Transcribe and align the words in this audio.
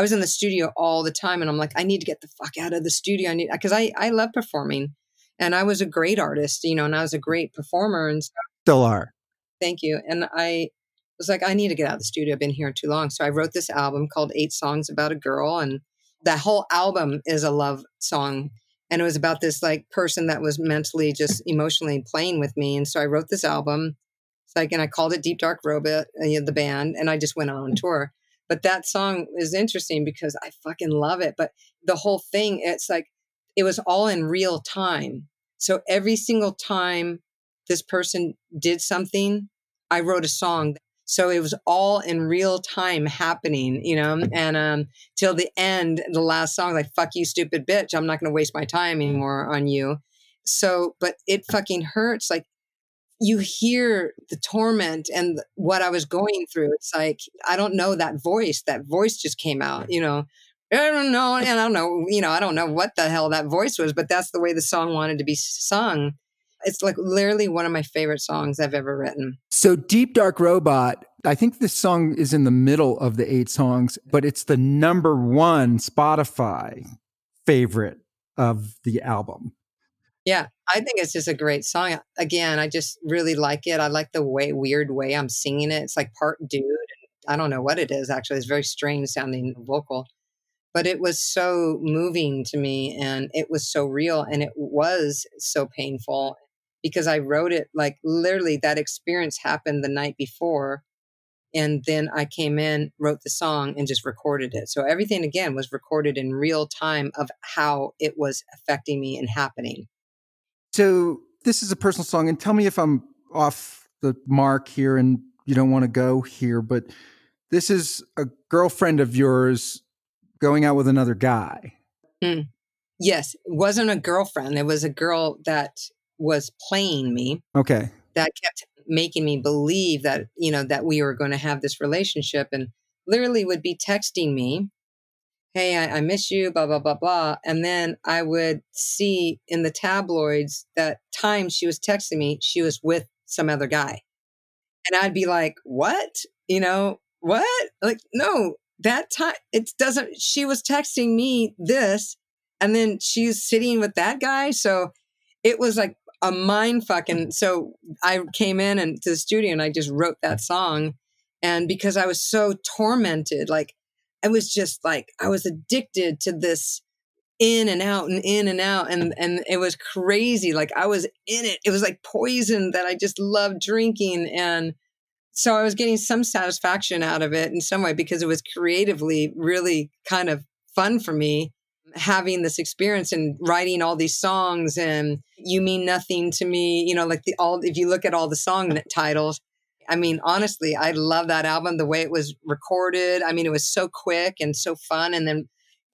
I 0.00 0.02
was 0.02 0.12
in 0.12 0.20
the 0.20 0.26
studio 0.26 0.72
all 0.78 1.02
the 1.02 1.10
time 1.10 1.42
and 1.42 1.50
I'm 1.50 1.58
like, 1.58 1.72
I 1.76 1.82
need 1.82 1.98
to 1.98 2.06
get 2.06 2.22
the 2.22 2.28
fuck 2.42 2.56
out 2.58 2.72
of 2.72 2.84
the 2.84 2.90
studio. 2.90 3.30
I 3.30 3.34
need, 3.34 3.50
cause 3.60 3.70
I, 3.70 3.92
I 3.98 4.08
love 4.08 4.30
performing 4.32 4.94
and 5.38 5.54
I 5.54 5.62
was 5.62 5.82
a 5.82 5.86
great 5.86 6.18
artist, 6.18 6.64
you 6.64 6.74
know, 6.74 6.86
and 6.86 6.96
I 6.96 7.02
was 7.02 7.12
a 7.12 7.18
great 7.18 7.52
performer 7.52 8.08
and 8.08 8.24
stuff. 8.24 8.42
Still 8.64 8.82
are. 8.82 9.12
Thank 9.60 9.82
you. 9.82 10.00
And 10.08 10.26
I 10.34 10.70
was 11.18 11.28
like, 11.28 11.46
I 11.46 11.52
need 11.52 11.68
to 11.68 11.74
get 11.74 11.86
out 11.86 11.96
of 11.96 11.98
the 11.98 12.06
studio. 12.06 12.32
I've 12.32 12.38
been 12.38 12.48
here 12.48 12.72
too 12.72 12.88
long. 12.88 13.10
So 13.10 13.26
I 13.26 13.28
wrote 13.28 13.52
this 13.52 13.68
album 13.68 14.08
called 14.10 14.32
Eight 14.34 14.52
Songs 14.52 14.88
About 14.88 15.12
a 15.12 15.16
Girl. 15.16 15.58
And 15.58 15.80
that 16.24 16.38
whole 16.38 16.64
album 16.72 17.20
is 17.26 17.44
a 17.44 17.50
love 17.50 17.82
song. 17.98 18.48
And 18.88 19.02
it 19.02 19.04
was 19.04 19.16
about 19.16 19.42
this 19.42 19.62
like 19.62 19.84
person 19.90 20.28
that 20.28 20.40
was 20.40 20.58
mentally 20.58 21.12
just 21.12 21.42
emotionally 21.44 22.02
playing 22.10 22.40
with 22.40 22.56
me. 22.56 22.74
And 22.74 22.88
so 22.88 23.02
I 23.02 23.04
wrote 23.04 23.26
this 23.28 23.44
album. 23.44 23.98
It's 24.46 24.56
like, 24.56 24.72
and 24.72 24.80
I 24.80 24.86
called 24.86 25.12
it 25.12 25.22
Deep 25.22 25.36
Dark 25.36 25.58
Robot, 25.62 26.06
uh, 26.18 26.40
the 26.42 26.52
band, 26.54 26.96
and 26.98 27.10
I 27.10 27.18
just 27.18 27.36
went 27.36 27.50
on 27.50 27.74
tour. 27.76 28.14
But 28.50 28.62
that 28.62 28.84
song 28.84 29.28
is 29.36 29.54
interesting 29.54 30.04
because 30.04 30.36
I 30.42 30.50
fucking 30.64 30.90
love 30.90 31.20
it. 31.20 31.36
But 31.38 31.52
the 31.84 31.94
whole 31.94 32.18
thing, 32.18 32.60
it's 32.62 32.90
like 32.90 33.06
it 33.56 33.62
was 33.62 33.78
all 33.86 34.08
in 34.08 34.24
real 34.24 34.58
time. 34.58 35.28
So 35.56 35.80
every 35.88 36.16
single 36.16 36.52
time 36.52 37.20
this 37.68 37.80
person 37.80 38.34
did 38.58 38.80
something, 38.80 39.48
I 39.88 40.00
wrote 40.00 40.24
a 40.24 40.28
song. 40.28 40.76
So 41.04 41.30
it 41.30 41.38
was 41.38 41.54
all 41.64 42.00
in 42.00 42.22
real 42.22 42.58
time 42.58 43.06
happening, 43.06 43.84
you 43.84 43.94
know, 43.94 44.20
and 44.32 44.56
um, 44.56 44.86
till 45.16 45.34
the 45.34 45.48
end, 45.56 46.02
the 46.12 46.20
last 46.20 46.56
song, 46.56 46.74
like, 46.74 46.92
fuck 46.94 47.10
you, 47.14 47.24
stupid 47.24 47.66
bitch. 47.68 47.94
I'm 47.94 48.06
not 48.06 48.18
going 48.18 48.30
to 48.30 48.34
waste 48.34 48.54
my 48.54 48.64
time 48.64 49.00
anymore 49.00 49.54
on 49.54 49.68
you. 49.68 49.98
So, 50.44 50.96
but 50.98 51.14
it 51.28 51.44
fucking 51.50 51.82
hurts. 51.82 52.30
Like 52.30 52.46
you 53.20 53.38
hear 53.38 54.14
the 54.30 54.36
torment 54.36 55.08
and 55.14 55.40
what 55.54 55.82
I 55.82 55.90
was 55.90 56.04
going 56.04 56.46
through. 56.50 56.72
It's 56.72 56.94
like, 56.94 57.20
I 57.46 57.56
don't 57.56 57.74
know 57.74 57.94
that 57.94 58.22
voice. 58.22 58.62
That 58.66 58.86
voice 58.86 59.16
just 59.16 59.38
came 59.38 59.60
out, 59.60 59.90
you 59.90 60.00
know. 60.00 60.24
I 60.72 60.76
don't 60.90 61.12
know. 61.12 61.36
And 61.36 61.48
I 61.48 61.54
don't 61.54 61.72
know, 61.72 62.04
you 62.08 62.20
know, 62.20 62.30
I 62.30 62.40
don't 62.40 62.54
know 62.54 62.66
what 62.66 62.94
the 62.96 63.08
hell 63.08 63.28
that 63.30 63.46
voice 63.46 63.78
was, 63.78 63.92
but 63.92 64.08
that's 64.08 64.30
the 64.30 64.40
way 64.40 64.52
the 64.52 64.62
song 64.62 64.94
wanted 64.94 65.18
to 65.18 65.24
be 65.24 65.34
sung. 65.34 66.12
It's 66.64 66.82
like 66.82 66.96
literally 66.96 67.48
one 67.48 67.66
of 67.66 67.72
my 67.72 67.82
favorite 67.82 68.20
songs 68.20 68.60
I've 68.60 68.74
ever 68.74 68.96
written. 68.96 69.38
So, 69.50 69.76
Deep 69.76 70.14
Dark 70.14 70.38
Robot, 70.38 71.04
I 71.24 71.34
think 71.34 71.58
this 71.58 71.72
song 71.72 72.14
is 72.14 72.32
in 72.32 72.44
the 72.44 72.50
middle 72.50 72.98
of 73.00 73.16
the 73.16 73.32
eight 73.32 73.48
songs, 73.48 73.98
but 74.10 74.24
it's 74.24 74.44
the 74.44 74.56
number 74.56 75.16
one 75.16 75.78
Spotify 75.78 76.86
favorite 77.46 77.98
of 78.36 78.76
the 78.84 79.00
album. 79.02 79.52
Yeah, 80.24 80.48
I 80.72 80.80
think 80.80 80.96
it's 80.96 81.12
just 81.12 81.28
a 81.28 81.34
great 81.34 81.64
song. 81.64 81.98
Again, 82.18 82.58
I 82.58 82.68
just 82.68 82.98
really 83.02 83.34
like 83.34 83.66
it. 83.66 83.80
I 83.80 83.88
like 83.88 84.12
the 84.12 84.22
way 84.22 84.52
weird 84.52 84.90
way 84.90 85.16
I'm 85.16 85.28
singing 85.28 85.70
it. 85.70 85.82
It's 85.82 85.96
like 85.96 86.12
part 86.14 86.38
dude. 86.48 86.64
I 87.28 87.36
don't 87.36 87.50
know 87.50 87.62
what 87.62 87.78
it 87.78 87.90
is 87.90 88.10
actually. 88.10 88.38
It's 88.38 88.46
very 88.46 88.62
strange 88.62 89.08
sounding 89.08 89.54
vocal. 89.58 90.06
But 90.72 90.86
it 90.86 91.00
was 91.00 91.20
so 91.20 91.78
moving 91.82 92.44
to 92.46 92.56
me 92.56 92.96
and 93.00 93.28
it 93.32 93.48
was 93.50 93.70
so 93.70 93.86
real 93.86 94.22
and 94.22 94.42
it 94.42 94.52
was 94.54 95.26
so 95.38 95.66
painful 95.76 96.36
because 96.82 97.08
I 97.08 97.18
wrote 97.18 97.52
it 97.52 97.68
like 97.74 97.96
literally 98.04 98.58
that 98.62 98.78
experience 98.78 99.38
happened 99.42 99.82
the 99.82 99.88
night 99.88 100.14
before 100.16 100.84
and 101.54 101.82
then 101.86 102.08
I 102.14 102.26
came 102.26 102.58
in, 102.58 102.92
wrote 102.98 103.22
the 103.24 103.30
song, 103.30 103.74
and 103.76 103.88
just 103.88 104.06
recorded 104.06 104.54
it. 104.54 104.68
So 104.68 104.84
everything 104.84 105.24
again 105.24 105.54
was 105.54 105.72
recorded 105.72 106.16
in 106.16 106.32
real 106.32 106.68
time 106.68 107.10
of 107.16 107.28
how 107.40 107.92
it 107.98 108.14
was 108.16 108.44
affecting 108.54 109.00
me 109.00 109.18
and 109.18 109.28
happening. 109.28 109.88
So 110.80 111.20
this 111.44 111.62
is 111.62 111.70
a 111.70 111.76
personal 111.76 112.06
song, 112.06 112.30
and 112.30 112.40
tell 112.40 112.54
me 112.54 112.64
if 112.64 112.78
I'm 112.78 113.02
off 113.34 113.86
the 114.00 114.16
mark 114.26 114.66
here 114.66 114.96
and 114.96 115.20
you 115.44 115.54
don't 115.54 115.70
want 115.70 115.82
to 115.82 115.88
go 115.88 116.22
here, 116.22 116.62
but 116.62 116.84
this 117.50 117.68
is 117.68 118.02
a 118.16 118.24
girlfriend 118.48 118.98
of 118.98 119.14
yours 119.14 119.82
going 120.40 120.64
out 120.64 120.76
with 120.76 120.88
another 120.88 121.14
guy. 121.14 121.74
Hmm. 122.24 122.44
Yes, 122.98 123.34
it 123.34 123.40
wasn't 123.44 123.90
a 123.90 123.96
girlfriend. 123.96 124.56
It 124.56 124.64
was 124.64 124.82
a 124.82 124.88
girl 124.88 125.36
that 125.44 125.80
was 126.16 126.50
playing 126.66 127.12
me. 127.12 127.42
Okay. 127.54 127.90
That 128.14 128.30
kept 128.42 128.64
making 128.86 129.26
me 129.26 129.36
believe 129.36 130.02
that, 130.04 130.28
you 130.38 130.50
know, 130.50 130.62
that 130.62 130.86
we 130.86 131.02
were 131.02 131.12
going 131.12 131.32
to 131.32 131.36
have 131.36 131.60
this 131.60 131.78
relationship 131.78 132.48
and 132.52 132.68
literally 133.06 133.44
would 133.44 133.60
be 133.60 133.76
texting 133.76 134.32
me 134.32 134.70
hey, 135.54 135.76
I, 135.76 135.96
I, 135.96 136.00
miss 136.00 136.30
you, 136.30 136.52
blah, 136.52 136.66
blah, 136.66 136.78
blah, 136.78 136.94
blah. 136.94 137.36
And 137.44 137.64
then 137.64 137.96
I 138.04 138.22
would 138.22 138.62
see 138.72 139.40
in 139.48 139.62
the 139.62 139.70
tabloids 139.70 140.66
that 140.76 140.98
time 141.12 141.48
she 141.48 141.66
was 141.66 141.78
texting 141.78 142.18
me, 142.18 142.38
she 142.40 142.62
was 142.62 142.80
with 142.82 143.08
some 143.26 143.48
other 143.48 143.66
guy. 143.66 144.02
And 144.86 145.00
I'd 145.00 145.14
be 145.14 145.26
like, 145.26 145.56
what? 145.64 146.10
You 146.48 146.60
know, 146.60 147.00
what? 147.20 147.70
Like, 147.82 147.98
no, 148.14 148.54
that 148.78 149.10
time, 149.10 149.34
it 149.52 149.70
doesn't, 149.78 150.20
she 150.20 150.44
was 150.44 150.62
texting 150.62 151.14
me 151.14 151.54
this, 151.58 152.16
and 152.60 152.74
then 152.74 152.98
she's 153.00 153.42
sitting 153.42 153.80
with 153.80 153.94
that 153.94 154.20
guy. 154.20 154.50
So 154.52 154.92
it 155.42 155.58
was 155.58 155.76
like 155.76 155.96
a 156.22 156.30
mind 156.30 156.86
fucking. 156.86 157.32
So 157.32 157.72
I 158.02 158.20
came 158.34 158.60
in 158.60 158.78
and 158.78 159.00
to 159.02 159.10
the 159.10 159.16
studio 159.16 159.52
and 159.52 159.62
I 159.62 159.70
just 159.70 159.90
wrote 159.90 160.16
that 160.22 160.40
song. 160.40 160.94
And 161.42 161.66
because 161.66 161.96
I 161.96 162.06
was 162.06 162.22
so 162.22 162.54
tormented, 162.76 163.48
like, 163.48 163.74
I 164.22 164.28
was 164.28 164.52
just 164.52 164.84
like 164.84 165.12
I 165.20 165.28
was 165.28 165.46
addicted 165.46 166.20
to 166.20 166.32
this 166.32 166.82
in 167.38 167.68
and 167.68 167.80
out 167.80 168.10
and 168.10 168.20
in 168.22 168.48
and 168.48 168.60
out 168.60 168.92
and 168.92 169.14
and 169.16 169.42
it 169.48 169.56
was 169.56 169.74
crazy 169.74 170.52
like 170.52 170.70
I 170.76 170.86
was 170.86 171.06
in 171.26 171.44
it. 171.44 171.58
It 171.64 171.70
was 171.70 171.82
like 171.82 172.02
poison 172.02 172.72
that 172.72 172.86
I 172.86 172.94
just 172.94 173.18
loved 173.18 173.60
drinking 173.60 174.30
and 174.36 174.74
so 175.32 175.56
I 175.56 175.62
was 175.62 175.74
getting 175.74 175.96
some 175.96 176.22
satisfaction 176.22 177.02
out 177.02 177.22
of 177.22 177.32
it 177.32 177.50
in 177.52 177.60
some 177.60 177.82
way 177.82 177.94
because 177.94 178.22
it 178.22 178.28
was 178.28 178.42
creatively 178.42 179.32
really 179.36 179.90
kind 180.06 180.28
of 180.28 180.44
fun 180.74 181.00
for 181.00 181.12
me 181.12 181.52
having 181.94 182.42
this 182.42 182.58
experience 182.58 183.10
and 183.10 183.36
writing 183.40 183.82
all 183.82 183.96
these 183.96 184.16
songs 184.16 184.76
and 184.76 185.18
you 185.38 185.60
mean 185.60 185.84
nothing 185.84 186.30
to 186.30 186.44
me 186.44 186.84
you 186.86 186.94
know 186.94 187.06
like 187.06 187.22
the 187.24 187.34
all 187.38 187.58
if 187.62 187.76
you 187.76 187.88
look 187.88 188.04
at 188.04 188.14
all 188.14 188.28
the 188.28 188.36
song 188.36 188.78
titles 188.92 189.40
I 189.90 189.96
mean, 189.96 190.20
honestly, 190.22 190.76
I 190.76 190.92
love 190.92 191.26
that 191.28 191.44
album, 191.44 191.76
the 191.76 191.84
way 191.84 192.00
it 192.00 192.10
was 192.12 192.34
recorded. 192.44 193.22
I 193.22 193.32
mean, 193.32 193.44
it 193.44 193.50
was 193.52 193.68
so 193.68 193.88
quick 193.92 194.36
and 194.40 194.54
so 194.54 194.76
fun. 194.76 195.12
And 195.12 195.26
then 195.26 195.48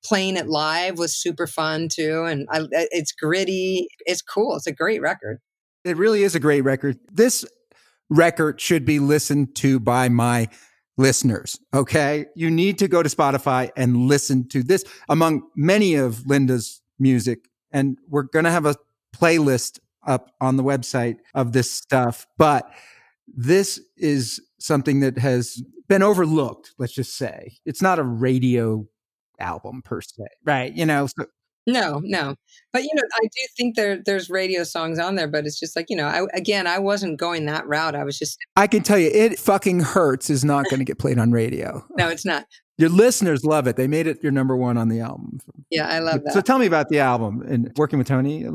playing 0.04 0.36
it 0.36 0.46
live 0.46 0.98
was 0.98 1.16
super 1.16 1.46
fun 1.46 1.88
too. 1.88 2.24
And 2.24 2.46
I, 2.50 2.60
uh, 2.60 2.66
it's 2.70 3.10
gritty. 3.12 3.88
It's 4.00 4.22
cool. 4.22 4.54
It's 4.54 4.66
a 4.66 4.72
great 4.72 5.00
record. 5.00 5.38
It 5.84 5.96
really 5.96 6.22
is 6.22 6.34
a 6.34 6.40
great 6.40 6.60
record. 6.60 6.98
This 7.10 7.44
record 8.10 8.60
should 8.60 8.84
be 8.84 8.98
listened 8.98 9.56
to 9.56 9.80
by 9.80 10.08
my 10.10 10.48
listeners. 10.98 11.58
Okay. 11.74 12.26
You 12.36 12.50
need 12.50 12.78
to 12.78 12.88
go 12.88 13.02
to 13.02 13.08
Spotify 13.08 13.70
and 13.76 14.08
listen 14.08 14.46
to 14.48 14.62
this 14.62 14.84
among 15.08 15.42
many 15.56 15.94
of 15.94 16.26
Linda's 16.26 16.82
music. 16.98 17.48
And 17.72 17.96
we're 18.08 18.22
going 18.24 18.44
to 18.44 18.50
have 18.50 18.66
a 18.66 18.76
playlist 19.14 19.78
up 20.06 20.30
on 20.40 20.56
the 20.56 20.62
website 20.62 21.16
of 21.34 21.52
this 21.52 21.70
stuff. 21.70 22.26
But 22.38 22.70
this 23.28 23.80
is 23.96 24.40
something 24.58 25.00
that 25.00 25.18
has 25.18 25.62
been 25.88 26.02
overlooked, 26.02 26.74
let's 26.78 26.92
just 26.92 27.16
say. 27.16 27.56
It's 27.64 27.82
not 27.82 27.98
a 27.98 28.02
radio 28.02 28.86
album 29.38 29.82
per 29.82 30.00
se, 30.00 30.24
right? 30.44 30.72
You 30.72 30.86
know, 30.86 31.06
so 31.06 31.26
No, 31.66 32.00
no. 32.04 32.36
But 32.72 32.84
you 32.84 32.90
know, 32.94 33.02
I 33.14 33.22
do 33.22 33.46
think 33.56 33.76
there 33.76 34.00
there's 34.04 34.30
radio 34.30 34.64
songs 34.64 34.98
on 34.98 35.16
there, 35.16 35.28
but 35.28 35.46
it's 35.46 35.58
just 35.58 35.76
like 35.76 35.86
you 35.88 35.96
know, 35.96 36.06
I, 36.06 36.26
again, 36.34 36.66
I 36.66 36.78
wasn't 36.78 37.18
going 37.18 37.46
that 37.46 37.66
route. 37.66 37.94
I 37.94 38.04
was 38.04 38.18
just. 38.18 38.38
I 38.56 38.66
can 38.66 38.82
tell 38.82 38.98
you, 38.98 39.10
it 39.12 39.38
fucking 39.38 39.80
hurts 39.80 40.30
is 40.30 40.44
not 40.44 40.64
going 40.66 40.78
to 40.78 40.84
get 40.84 40.98
played 40.98 41.18
on 41.18 41.32
radio. 41.32 41.84
no, 41.96 42.08
it's 42.08 42.24
not. 42.24 42.46
Your 42.78 42.90
listeners 42.90 43.42
love 43.44 43.66
it. 43.66 43.76
They 43.76 43.86
made 43.86 44.06
it 44.06 44.22
your 44.22 44.32
number 44.32 44.54
one 44.54 44.76
on 44.76 44.88
the 44.88 45.00
album. 45.00 45.40
Yeah, 45.70 45.88
I 45.88 45.98
love 46.00 46.22
that. 46.24 46.34
So 46.34 46.42
tell 46.42 46.58
me 46.58 46.66
about 46.66 46.90
the 46.90 46.98
album 46.98 47.42
and 47.42 47.72
working 47.76 47.98
with 47.98 48.06
Tony. 48.06 48.46
Uh, 48.46 48.52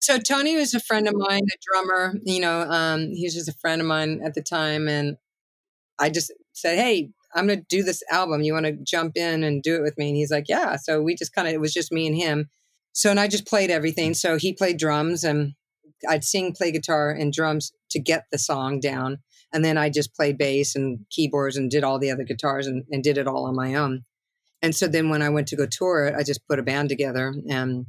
So 0.00 0.18
Tony 0.18 0.56
was 0.56 0.74
a 0.74 0.80
friend 0.80 1.06
of 1.06 1.14
mine, 1.14 1.42
a 1.44 1.58
drummer. 1.62 2.14
You 2.24 2.40
know, 2.40 2.62
um, 2.62 3.10
he 3.12 3.24
was 3.24 3.34
just 3.34 3.48
a 3.48 3.58
friend 3.60 3.80
of 3.80 3.86
mine 3.86 4.20
at 4.24 4.34
the 4.34 4.42
time, 4.42 4.88
and 4.88 5.16
I 5.98 6.10
just 6.10 6.32
said, 6.52 6.78
"Hey, 6.78 7.10
I'm 7.34 7.46
going 7.46 7.60
to 7.60 7.66
do 7.68 7.82
this 7.82 8.02
album. 8.10 8.42
You 8.42 8.54
want 8.54 8.66
to 8.66 8.72
jump 8.82 9.16
in 9.16 9.44
and 9.44 9.62
do 9.62 9.76
it 9.76 9.82
with 9.82 9.98
me?" 9.98 10.08
And 10.08 10.16
he's 10.16 10.30
like, 10.30 10.48
"Yeah." 10.48 10.76
So 10.76 11.02
we 11.02 11.14
just 11.14 11.34
kind 11.34 11.46
of 11.48 11.54
it 11.54 11.60
was 11.60 11.74
just 11.74 11.92
me 11.92 12.06
and 12.06 12.16
him. 12.16 12.48
So 12.92 13.10
and 13.10 13.20
I 13.20 13.28
just 13.28 13.46
played 13.46 13.70
everything. 13.70 14.14
So 14.14 14.38
he 14.38 14.52
played 14.54 14.78
drums, 14.78 15.22
and 15.24 15.54
I'd 16.08 16.24
sing, 16.24 16.54
play 16.54 16.72
guitar, 16.72 17.10
and 17.10 17.32
drums 17.32 17.72
to 17.90 18.00
get 18.00 18.24
the 18.32 18.38
song 18.38 18.80
down. 18.80 19.18
And 19.52 19.64
then 19.64 19.76
I 19.76 19.90
just 19.90 20.14
played 20.14 20.38
bass 20.38 20.76
and 20.76 21.04
keyboards 21.10 21.56
and 21.56 21.70
did 21.70 21.84
all 21.84 21.98
the 21.98 22.10
other 22.10 22.24
guitars 22.24 22.66
and, 22.66 22.84
and 22.90 23.02
did 23.02 23.18
it 23.18 23.26
all 23.26 23.46
on 23.46 23.56
my 23.56 23.74
own. 23.74 24.04
And 24.62 24.74
so 24.74 24.86
then 24.86 25.08
when 25.08 25.22
I 25.22 25.28
went 25.28 25.48
to 25.48 25.56
go 25.56 25.66
tour 25.66 26.06
it, 26.06 26.14
I 26.14 26.22
just 26.22 26.46
put 26.46 26.58
a 26.58 26.62
band 26.62 26.88
together 26.88 27.34
and 27.48 27.86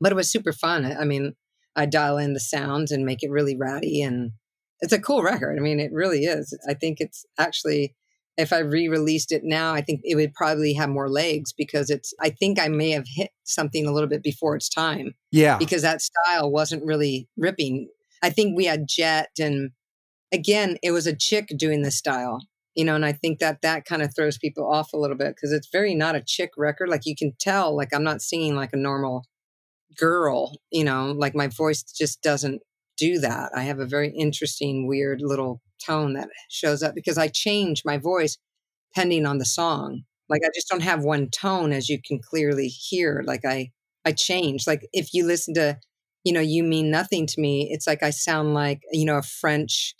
but 0.00 0.12
it 0.12 0.16
was 0.16 0.30
super 0.30 0.52
fun. 0.52 0.84
I 0.84 1.04
mean, 1.04 1.34
I 1.74 1.86
dial 1.86 2.18
in 2.18 2.32
the 2.32 2.40
sounds 2.40 2.90
and 2.90 3.04
make 3.04 3.22
it 3.22 3.30
really 3.30 3.56
ratty 3.56 4.02
and 4.02 4.32
it's 4.80 4.92
a 4.92 5.00
cool 5.00 5.22
record. 5.22 5.58
I 5.58 5.62
mean, 5.62 5.80
it 5.80 5.92
really 5.92 6.24
is. 6.24 6.56
I 6.68 6.74
think 6.74 7.00
it's 7.00 7.24
actually 7.38 7.94
if 8.36 8.52
I 8.52 8.58
re-released 8.58 9.32
it 9.32 9.44
now, 9.44 9.72
I 9.72 9.80
think 9.80 10.02
it 10.04 10.14
would 10.14 10.34
probably 10.34 10.74
have 10.74 10.90
more 10.90 11.08
legs 11.08 11.52
because 11.52 11.88
it's 11.88 12.12
I 12.20 12.30
think 12.30 12.60
I 12.60 12.68
may 12.68 12.90
have 12.90 13.06
hit 13.06 13.30
something 13.44 13.86
a 13.86 13.92
little 13.92 14.08
bit 14.08 14.22
before 14.22 14.56
its 14.56 14.68
time. 14.68 15.14
Yeah. 15.32 15.56
Because 15.56 15.82
that 15.82 16.02
style 16.02 16.50
wasn't 16.50 16.84
really 16.84 17.28
ripping. 17.36 17.88
I 18.22 18.30
think 18.30 18.56
we 18.56 18.66
had 18.66 18.88
Jet 18.88 19.30
and 19.38 19.70
again, 20.32 20.76
it 20.82 20.90
was 20.90 21.06
a 21.06 21.16
chick 21.16 21.48
doing 21.56 21.82
the 21.82 21.90
style, 21.90 22.40
you 22.74 22.84
know, 22.84 22.94
and 22.94 23.04
I 23.04 23.12
think 23.12 23.38
that 23.38 23.62
that 23.62 23.86
kind 23.86 24.02
of 24.02 24.14
throws 24.14 24.36
people 24.36 24.70
off 24.70 24.92
a 24.92 24.98
little 24.98 25.16
bit 25.16 25.34
because 25.34 25.52
it's 25.52 25.68
very 25.72 25.94
not 25.94 26.16
a 26.16 26.24
chick 26.24 26.50
record. 26.58 26.88
Like 26.90 27.06
you 27.06 27.16
can 27.16 27.32
tell, 27.40 27.74
like 27.74 27.94
I'm 27.94 28.04
not 28.04 28.20
singing 28.20 28.54
like 28.54 28.70
a 28.72 28.78
normal 28.78 29.24
girl, 29.96 30.56
you 30.70 30.84
know, 30.84 31.12
like 31.12 31.34
my 31.34 31.48
voice 31.48 31.82
just 31.82 32.22
doesn't 32.22 32.62
do 32.96 33.18
that. 33.20 33.50
I 33.54 33.62
have 33.62 33.78
a 33.78 33.86
very 33.86 34.10
interesting, 34.10 34.86
weird 34.86 35.20
little 35.22 35.60
tone 35.84 36.14
that 36.14 36.28
shows 36.48 36.82
up 36.82 36.94
because 36.94 37.18
I 37.18 37.28
change 37.28 37.82
my 37.84 37.98
voice 37.98 38.38
depending 38.94 39.26
on 39.26 39.38
the 39.38 39.44
song. 39.44 40.02
Like 40.28 40.42
I 40.44 40.50
just 40.54 40.68
don't 40.68 40.82
have 40.82 41.04
one 41.04 41.28
tone 41.30 41.72
as 41.72 41.88
you 41.88 42.00
can 42.02 42.18
clearly 42.18 42.68
hear. 42.68 43.22
Like 43.26 43.44
I, 43.44 43.70
I 44.04 44.12
change. 44.12 44.66
Like 44.66 44.86
if 44.92 45.12
you 45.12 45.26
listen 45.26 45.54
to, 45.54 45.78
you 46.24 46.32
know, 46.32 46.40
you 46.40 46.62
mean 46.62 46.90
nothing 46.90 47.26
to 47.26 47.40
me, 47.40 47.68
it's 47.70 47.86
like 47.86 48.02
I 48.02 48.10
sound 48.10 48.54
like, 48.54 48.80
you 48.92 49.04
know, 49.04 49.18
a 49.18 49.22
French 49.22 49.94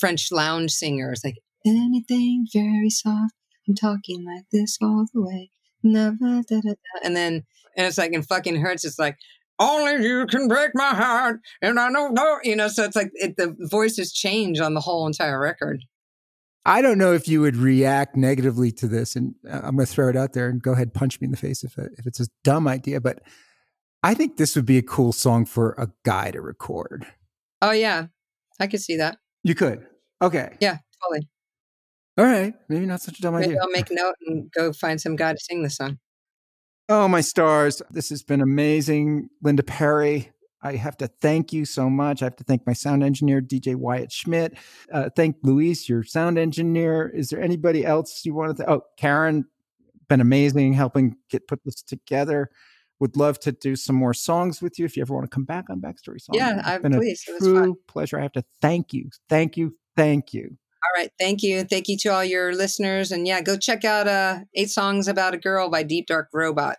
French 0.00 0.32
lounge 0.32 0.72
singer. 0.72 1.12
It's 1.12 1.24
like 1.24 1.38
anything 1.64 2.46
very 2.52 2.90
soft. 2.90 3.34
I'm 3.68 3.74
talking 3.74 4.24
like 4.24 4.44
this 4.52 4.78
all 4.80 5.06
the 5.12 5.20
way. 5.20 5.50
Never 5.82 6.16
da, 6.18 6.60
da, 6.60 6.60
da. 6.60 6.74
And 7.04 7.16
then 7.16 7.44
and 7.76 7.86
it's 7.86 7.98
like 7.98 8.12
in 8.12 8.22
fucking 8.22 8.56
hurts. 8.56 8.84
It's 8.84 8.98
like 8.98 9.16
only 9.58 10.06
you 10.06 10.26
can 10.26 10.48
break 10.48 10.72
my 10.74 10.94
heart, 10.94 11.40
and 11.62 11.78
I 11.78 11.90
don't 11.90 12.14
know. 12.14 12.38
You 12.42 12.56
know, 12.56 12.68
so 12.68 12.84
it's 12.84 12.96
like 12.96 13.10
it, 13.14 13.36
the 13.36 13.56
voices 13.58 14.12
change 14.12 14.60
on 14.60 14.74
the 14.74 14.80
whole 14.80 15.06
entire 15.06 15.38
record. 15.38 15.84
I 16.64 16.82
don't 16.82 16.98
know 16.98 17.12
if 17.12 17.28
you 17.28 17.40
would 17.42 17.56
react 17.56 18.16
negatively 18.16 18.72
to 18.72 18.88
this, 18.88 19.14
and 19.14 19.36
uh, 19.48 19.60
I'm 19.62 19.76
going 19.76 19.86
to 19.86 19.92
throw 19.92 20.08
it 20.08 20.16
out 20.16 20.32
there 20.32 20.48
and 20.48 20.60
go 20.60 20.72
ahead 20.72 20.94
punch 20.94 21.20
me 21.20 21.26
in 21.26 21.30
the 21.30 21.36
face 21.36 21.62
if 21.62 21.78
it, 21.78 21.92
if 21.96 22.06
it's 22.06 22.18
a 22.18 22.26
dumb 22.42 22.66
idea, 22.66 23.00
but 23.00 23.20
I 24.02 24.14
think 24.14 24.36
this 24.36 24.56
would 24.56 24.66
be 24.66 24.78
a 24.78 24.82
cool 24.82 25.12
song 25.12 25.46
for 25.46 25.72
a 25.78 25.88
guy 26.04 26.32
to 26.32 26.40
record. 26.40 27.06
Oh 27.62 27.70
yeah, 27.70 28.06
I 28.60 28.66
could 28.66 28.80
see 28.80 28.96
that. 28.96 29.18
You 29.42 29.54
could. 29.54 29.86
Okay. 30.20 30.56
Yeah, 30.60 30.78
totally. 30.78 30.85
All 32.18 32.24
right. 32.24 32.54
Maybe 32.68 32.86
not 32.86 33.02
such 33.02 33.18
a 33.18 33.22
dumb 33.22 33.34
Maybe 33.34 33.46
idea. 33.50 33.58
I'll 33.62 33.70
make 33.70 33.90
note 33.90 34.14
and 34.26 34.50
go 34.52 34.72
find 34.72 35.00
some 35.00 35.16
guy 35.16 35.32
to 35.32 35.38
sing 35.38 35.62
the 35.62 35.70
song. 35.70 35.98
Oh, 36.88 37.08
my 37.08 37.20
stars. 37.20 37.82
This 37.90 38.08
has 38.10 38.22
been 38.22 38.40
amazing. 38.40 39.28
Linda 39.42 39.62
Perry, 39.62 40.30
I 40.62 40.76
have 40.76 40.96
to 40.98 41.08
thank 41.08 41.52
you 41.52 41.64
so 41.64 41.90
much. 41.90 42.22
I 42.22 42.26
have 42.26 42.36
to 42.36 42.44
thank 42.44 42.66
my 42.66 42.72
sound 42.72 43.02
engineer, 43.02 43.40
DJ 43.42 43.74
Wyatt 43.74 44.12
Schmidt. 44.12 44.56
Uh, 44.90 45.10
thank 45.14 45.36
Luis, 45.42 45.88
your 45.88 46.04
sound 46.04 46.38
engineer. 46.38 47.08
Is 47.08 47.28
there 47.28 47.40
anybody 47.42 47.84
else 47.84 48.24
you 48.24 48.34
want 48.34 48.56
to? 48.56 48.64
Th- 48.64 48.68
oh, 48.68 48.82
Karen, 48.96 49.46
been 50.08 50.20
amazing 50.20 50.72
helping 50.74 51.16
get 51.28 51.48
put 51.48 51.60
this 51.64 51.82
together. 51.82 52.48
Would 53.00 53.16
love 53.16 53.38
to 53.40 53.52
do 53.52 53.76
some 53.76 53.96
more 53.96 54.14
songs 54.14 54.62
with 54.62 54.78
you 54.78 54.86
if 54.86 54.96
you 54.96 55.02
ever 55.02 55.12
want 55.12 55.24
to 55.30 55.34
come 55.34 55.44
back 55.44 55.68
on 55.68 55.80
Backstory 55.80 56.20
Songs. 56.20 56.38
Yeah, 56.38 56.62
I, 56.64 56.74
it's 56.76 56.82
been 56.82 56.92
please. 56.92 57.24
a 57.28 57.30
It 57.30 57.34
was 57.34 57.42
fun. 57.42 57.62
true 57.64 57.78
pleasure. 57.88 58.18
I 58.18 58.22
have 58.22 58.32
to 58.32 58.44
thank 58.62 58.94
you, 58.94 59.10
thank 59.28 59.56
you, 59.56 59.76
thank 59.96 60.32
you. 60.32 60.56
All 60.86 61.02
right. 61.02 61.10
Thank 61.18 61.42
you. 61.42 61.64
Thank 61.64 61.88
you 61.88 61.96
to 61.98 62.08
all 62.10 62.24
your 62.24 62.54
listeners. 62.54 63.10
And 63.10 63.26
yeah, 63.26 63.40
go 63.40 63.56
check 63.56 63.84
out 63.84 64.06
uh, 64.06 64.40
Eight 64.54 64.70
Songs 64.70 65.08
About 65.08 65.34
a 65.34 65.38
Girl 65.38 65.68
by 65.68 65.82
Deep 65.82 66.06
Dark 66.06 66.28
Robot. 66.32 66.78